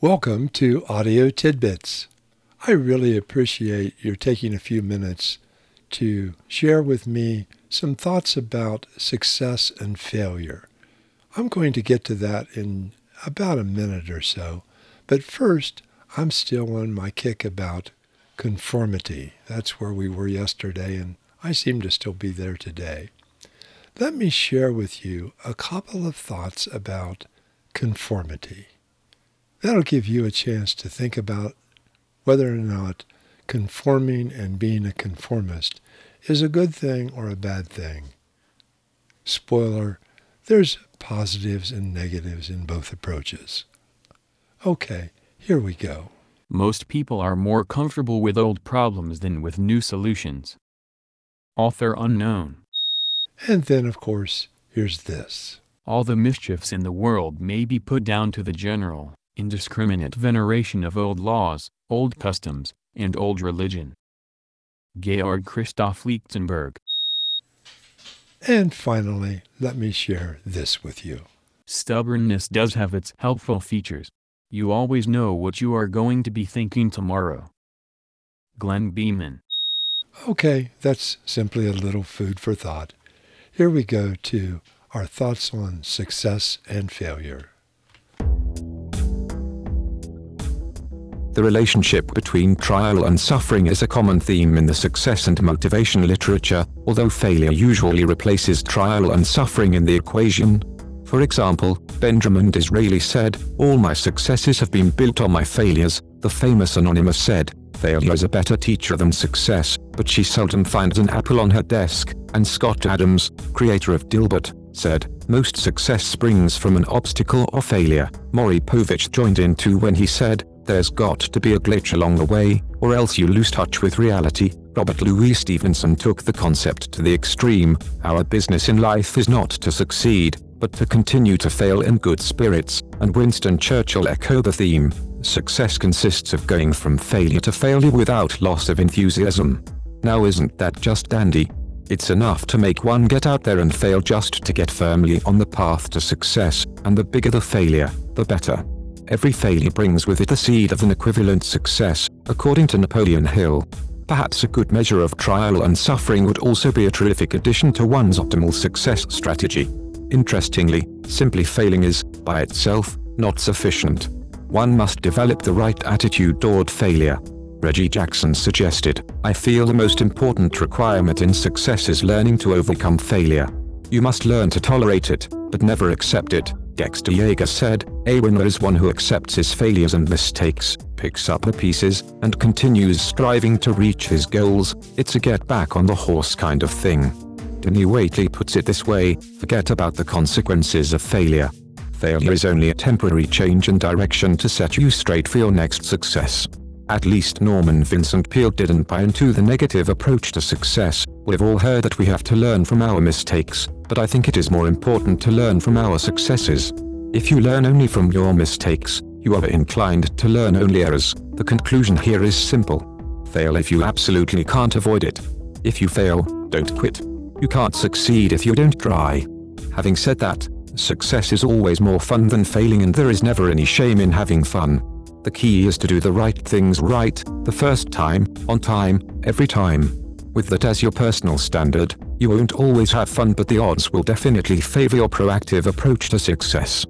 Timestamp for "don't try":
218.54-219.26